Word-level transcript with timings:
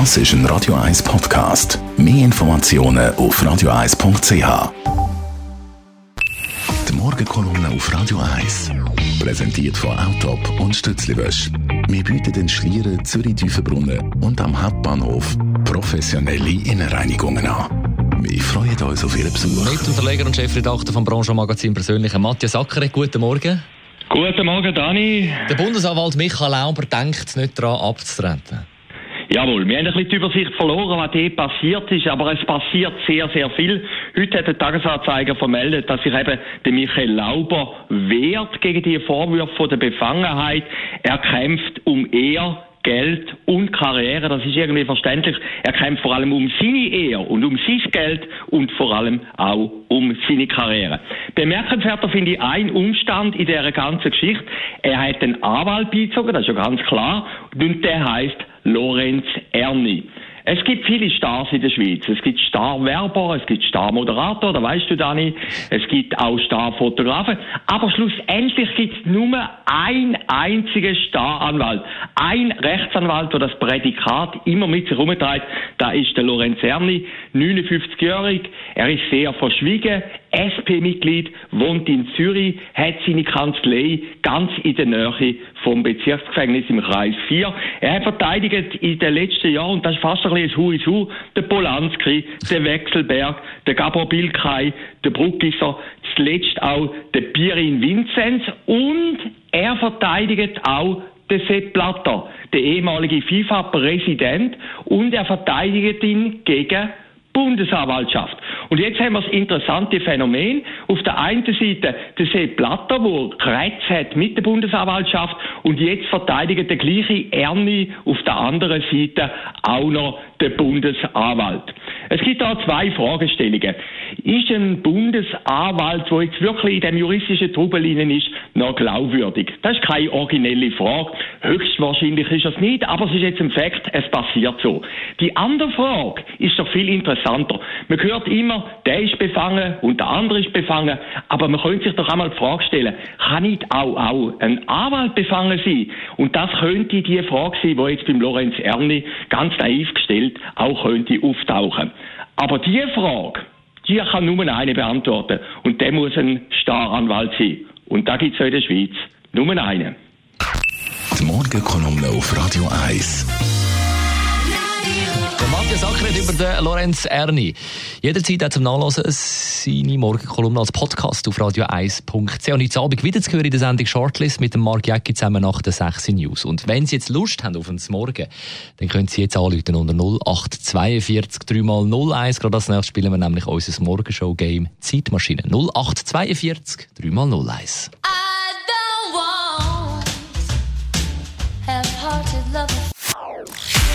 Das 0.00 0.16
ist 0.16 0.32
ein 0.32 0.44
Radio 0.46 0.74
1 0.74 1.04
Podcast. 1.04 1.78
Mehr 1.96 2.24
Informationen 2.24 3.14
auf 3.14 3.40
radio1.ch. 3.40 4.72
Die 6.88 6.92
Morgenkolumne 6.94 7.68
auf 7.68 7.94
Radio 7.94 8.18
1. 8.18 8.72
Präsentiert 9.20 9.76
von 9.76 9.96
Autop 9.96 10.58
und 10.58 10.74
Stützliwösch. 10.74 11.48
Wir 11.86 12.02
bieten 12.02 12.32
den 12.32 12.48
Schlieren, 12.48 13.04
Zürich-Tüfenbrunnen 13.04 14.12
und 14.20 14.40
am 14.40 14.60
Hauptbahnhof 14.60 15.36
professionelle 15.64 16.50
Innenreinigungen 16.50 17.46
an. 17.46 18.18
Wir 18.20 18.42
freuen 18.42 18.76
uns 18.82 19.04
auf 19.04 19.16
Ihren 19.16 19.32
Besuch. 19.32 19.64
Mittelverleger 19.70 20.26
und 20.26 20.34
Chefredakteur 20.34 20.92
vom 20.92 21.04
Branchenmagazin 21.04 21.72
Persönlicher 21.72 22.18
Matthias 22.18 22.56
Ackeret. 22.56 22.92
Guten 22.92 23.20
Morgen. 23.20 23.62
Guten 24.08 24.44
Morgen, 24.44 24.74
Dani. 24.74 25.32
Der 25.48 25.54
Bundesanwalt 25.54 26.16
Michael 26.16 26.50
Lauber 26.50 26.82
denkt 26.84 27.36
nicht 27.36 27.56
daran 27.56 27.80
abzutreten. 27.80 28.73
Jawohl, 29.32 29.66
wir 29.66 29.78
haben 29.78 29.86
ein 29.86 29.92
bisschen 29.92 30.08
die 30.10 30.16
Übersicht 30.16 30.54
verloren, 30.54 30.98
was 30.98 31.12
hier 31.12 31.34
passiert 31.34 31.90
ist, 31.90 32.06
aber 32.06 32.32
es 32.32 32.44
passiert 32.44 32.92
sehr, 33.06 33.28
sehr 33.30 33.48
viel. 33.50 33.84
Heute 34.16 34.38
hat 34.38 34.46
der 34.46 34.58
Tagesanzeiger 34.58 35.34
vermeldet, 35.36 35.88
dass 35.88 36.02
sich 36.02 36.12
eben 36.12 36.38
der 36.64 36.72
Michael 36.72 37.12
Lauber 37.12 37.74
wehrt 37.88 38.60
gegen 38.60 38.82
die 38.82 38.98
Vorwürfe 39.00 39.54
von 39.54 39.68
der 39.68 39.76
Befangenheit. 39.76 40.64
Er 41.02 41.18
kämpft 41.18 41.80
um 41.84 42.06
Ehr, 42.12 42.64
Geld 42.84 43.34
und 43.46 43.72
Karriere, 43.72 44.28
das 44.28 44.44
ist 44.44 44.56
irgendwie 44.56 44.84
verständlich. 44.84 45.34
Er 45.62 45.72
kämpft 45.72 46.02
vor 46.02 46.14
allem 46.14 46.32
um 46.34 46.52
seine 46.60 46.86
Ehe 46.86 47.18
und 47.18 47.42
um 47.42 47.58
sein 47.66 47.82
Geld 47.90 48.28
und 48.48 48.70
vor 48.72 48.94
allem 48.94 49.20
auch 49.38 49.72
um 49.88 50.14
seine 50.28 50.46
Karriere. 50.46 51.00
Bemerkenswerter 51.34 52.10
finde 52.10 52.32
ich 52.32 52.42
ein 52.42 52.70
Umstand 52.70 53.36
in 53.36 53.46
dieser 53.46 53.72
ganzen 53.72 54.10
Geschichte. 54.10 54.44
Er 54.82 55.00
hat 55.00 55.22
einen 55.22 55.42
Anwalt 55.42 55.90
beizogen, 55.92 56.34
das 56.34 56.42
ist 56.42 56.48
ja 56.48 56.62
ganz 56.62 56.82
klar, 56.82 57.26
und 57.54 57.82
der 57.82 58.04
heißt 58.04 58.36
Lorenz 58.64 59.24
Erni. 59.52 60.04
Es 60.46 60.62
gibt 60.64 60.84
viele 60.84 61.08
Stars 61.10 61.48
in 61.52 61.62
der 61.62 61.70
Schweiz. 61.70 62.06
Es 62.06 62.20
gibt 62.20 62.38
Starwerber, 62.38 63.38
es 63.40 63.46
gibt 63.46 63.64
Starmoderator, 63.64 64.52
da 64.52 64.62
weißt 64.62 64.90
du, 64.90 64.96
Dani. 64.96 65.34
Es 65.70 65.88
gibt 65.88 66.18
auch 66.18 66.38
Starfotografen. 66.38 67.38
Aber 67.66 67.90
schlussendlich 67.90 68.68
gibt 68.76 68.94
es 68.94 69.06
nur 69.06 69.38
ein 69.64 70.18
einzigen 70.26 70.94
Staranwalt. 71.08 71.82
Ein 72.16 72.52
Rechtsanwalt, 72.52 73.32
der 73.32 73.40
das 73.40 73.58
Prädikat 73.58 74.38
immer 74.44 74.66
mit 74.66 74.86
sich 74.86 74.98
herumtreibt. 74.98 75.46
Da 75.78 75.92
ist 75.92 76.14
der 76.14 76.24
Lorenz 76.24 76.62
Erni, 76.62 77.06
59-jährig. 77.32 78.42
Er 78.74 78.90
ist 78.90 79.08
sehr 79.10 79.32
verschwiegen. 79.32 80.02
SP-Mitglied, 80.34 81.30
wohnt 81.52 81.88
in 81.88 82.08
Zürich, 82.16 82.56
hat 82.74 82.94
seine 83.06 83.24
Kanzlei 83.24 84.00
ganz 84.22 84.50
in 84.62 84.74
der 84.76 84.86
Nähe 84.86 85.36
vom 85.62 85.82
Bezirksgefängnis 85.82 86.64
im 86.68 86.80
Kreis 86.80 87.14
4. 87.28 87.54
Er 87.80 88.02
verteidigt 88.02 88.74
in 88.76 88.98
den 88.98 89.14
letzten 89.14 89.52
Jahren, 89.52 89.74
und 89.74 89.86
das 89.86 89.94
ist 89.94 90.02
fast 90.02 90.24
ein 90.24 90.34
bisschen 90.34 90.50
ein 90.50 90.56
Hu 90.56 90.72
is 90.72 90.86
Hu, 90.86 91.08
den 91.36 91.48
Polanski, 91.48 92.24
den 92.50 92.64
Wechselberg, 92.64 93.36
den 93.66 93.76
Gabor 93.76 94.08
Bilkay, 94.08 94.72
den 95.04 95.12
Bruckisser, 95.12 95.78
zuletzt 96.14 96.62
auch 96.62 96.92
den 97.14 97.32
Pirin 97.32 97.80
Vinzenz 97.80 98.42
und 98.66 99.18
er 99.52 99.76
verteidigt 99.76 100.60
auch 100.66 101.02
den 101.30 101.40
Sepp 101.46 101.72
Blatter, 101.72 102.28
der 102.52 102.60
ehemalige 102.60 103.22
FIFA-Präsident, 103.22 104.56
und 104.84 105.14
er 105.14 105.24
verteidigt 105.24 106.02
ihn 106.02 106.44
gegen 106.44 106.90
Bundesanwaltschaft. 107.34 108.36
Und 108.70 108.80
jetzt 108.80 108.98
haben 108.98 109.12
wir 109.12 109.20
das 109.20 109.30
interessante 109.30 110.00
Phänomen. 110.00 110.62
Auf 110.88 111.02
der 111.02 111.20
einen 111.20 111.44
Seite 111.44 111.94
der 112.16 112.26
Sepp 112.26 112.56
Blatter, 112.56 112.98
der 112.98 113.38
Kretz 113.38 113.82
hat 113.90 114.16
mit 114.16 114.36
der 114.36 114.42
Bundesanwaltschaft 114.42 115.36
und 115.64 115.78
jetzt 115.78 116.06
verteidigt 116.06 116.70
der 116.70 116.76
gleiche 116.78 117.30
Erni 117.32 117.92
auf 118.06 118.22
der 118.22 118.36
anderen 118.36 118.82
Seite 118.90 119.30
auch 119.62 119.90
noch 119.90 120.18
der 120.44 120.50
Bundesanwalt. 120.50 121.74
Es 122.10 122.20
gibt 122.20 122.40
da 122.40 122.58
zwei 122.64 122.90
Fragestellungen. 122.90 123.74
Ist 124.22 124.50
ein 124.50 124.82
Bundesanwalt, 124.82 126.10
der 126.10 126.22
jetzt 126.22 126.40
wirklich 126.40 126.74
in 126.74 126.80
dem 126.82 126.98
juristischen 126.98 127.52
Trubel 127.52 127.84
ist, 127.84 128.28
noch 128.52 128.76
glaubwürdig? 128.76 129.52
Das 129.62 129.76
ist 129.76 129.82
keine 129.82 130.12
originelle 130.12 130.70
Frage. 130.72 131.12
Höchstwahrscheinlich 131.40 132.30
ist 132.30 132.44
das 132.44 132.60
nicht, 132.60 132.86
aber 132.86 133.06
es 133.06 133.14
ist 133.14 133.22
jetzt 133.22 133.40
ein 133.40 133.50
Fakt, 133.50 133.88
es 133.92 134.08
passiert 134.10 134.60
so. 134.62 134.82
Die 135.20 135.34
andere 135.34 135.70
Frage 135.70 136.22
ist 136.38 136.58
doch 136.58 136.68
viel 136.68 136.88
interessanter. 136.90 137.58
Man 137.88 138.02
hört 138.02 138.28
immer, 138.28 138.66
der 138.84 139.00
ist 139.00 139.18
befangen 139.18 139.74
und 139.80 139.98
der 139.98 140.08
andere 140.08 140.40
ist 140.40 140.52
befangen, 140.52 140.98
aber 141.28 141.48
man 141.48 141.60
könnte 141.60 141.84
sich 141.84 141.96
doch 141.96 142.08
einmal 142.08 142.30
die 142.30 142.36
Frage 142.36 142.64
stellen, 142.64 142.94
kann 143.18 143.44
nicht 143.44 143.64
auch, 143.74 143.96
auch 143.96 144.40
ein 144.40 144.68
Anwalt 144.68 145.14
befangen 145.14 145.58
sein? 145.64 145.90
Und 146.18 146.36
das 146.36 146.50
könnte 146.60 147.00
die 147.00 147.22
Frage 147.22 147.56
sein, 147.62 147.76
die 147.76 147.92
jetzt 147.92 148.06
beim 148.06 148.20
Lorenz 148.20 148.58
Erni 148.58 149.04
ganz 149.30 149.56
naiv 149.58 149.92
gestellt 149.94 150.33
auch 150.54 150.82
könnte 150.84 151.18
auftauchen. 151.22 151.90
Aber 152.36 152.58
die 152.58 152.82
Frage, 152.94 153.40
die 153.88 153.96
kann 154.10 154.24
nur 154.24 154.46
eine 154.46 154.74
beantworten. 154.74 155.40
Und 155.62 155.80
der 155.80 155.92
muss 155.92 156.16
ein 156.16 156.42
Staranwalt 156.62 157.32
sein. 157.38 157.58
Und 157.86 158.08
da 158.08 158.16
gibt 158.16 158.38
es 158.38 158.46
in 158.46 158.52
der 158.52 158.60
Schweiz 158.62 158.94
nur 159.32 159.50
einen. 159.56 159.96
Die 161.18 161.24
Morgenkolumne 161.24 162.08
auf 162.08 162.36
Radio 162.36 162.64
1. 162.86 163.53
Matthias 165.50 165.84
Ackeret 165.84 166.16
über 166.16 166.32
den 166.32 166.64
Lorenz 166.64 167.04
Erni. 167.04 167.54
Jederzeit 168.02 168.44
auch 168.44 168.48
zum 168.48 168.62
Nachlesen 168.62 169.04
seine 169.08 169.98
Morgenkolumne 169.98 170.60
als 170.60 170.72
Podcast 170.72 171.26
auf 171.28 171.38
radio1.ch. 171.38 172.52
Und 172.52 172.62
heute 172.62 172.80
Abend 172.80 173.02
wieder 173.02 173.20
zu 173.20 173.32
hören 173.32 173.44
in 173.44 173.50
der 173.50 173.60
Sendung 173.60 173.86
Shortlist 173.86 174.40
mit 174.40 174.54
dem 174.54 174.60
Mark 174.60 174.86
Jäcki 174.86 175.14
zusammen 175.14 175.42
nach 175.42 175.62
der 175.62 175.72
6 175.72 176.08
News. 176.08 176.44
Und 176.44 176.68
wenn 176.68 176.86
Sie 176.86 176.96
jetzt 176.96 177.08
Lust 177.08 177.44
haben 177.44 177.56
auf 177.56 177.68
ein 177.68 177.80
Morgen, 177.88 178.26
dann 178.78 178.88
können 178.88 179.08
Sie 179.08 179.22
jetzt 179.22 179.36
anrufen 179.36 179.74
unter 179.74 179.94
0842 179.94 181.42
3x01. 181.42 182.40
Gerade 182.40 182.56
als 182.56 182.68
nächstes 182.68 182.86
spielen 182.86 183.12
wir 183.12 183.18
nämlich 183.18 183.46
unser 183.46 183.82
Morgenshow-Game 183.82 184.68
Zeitmaschine. 184.80 185.42
0842 185.44 186.88
3x01. 187.00 187.90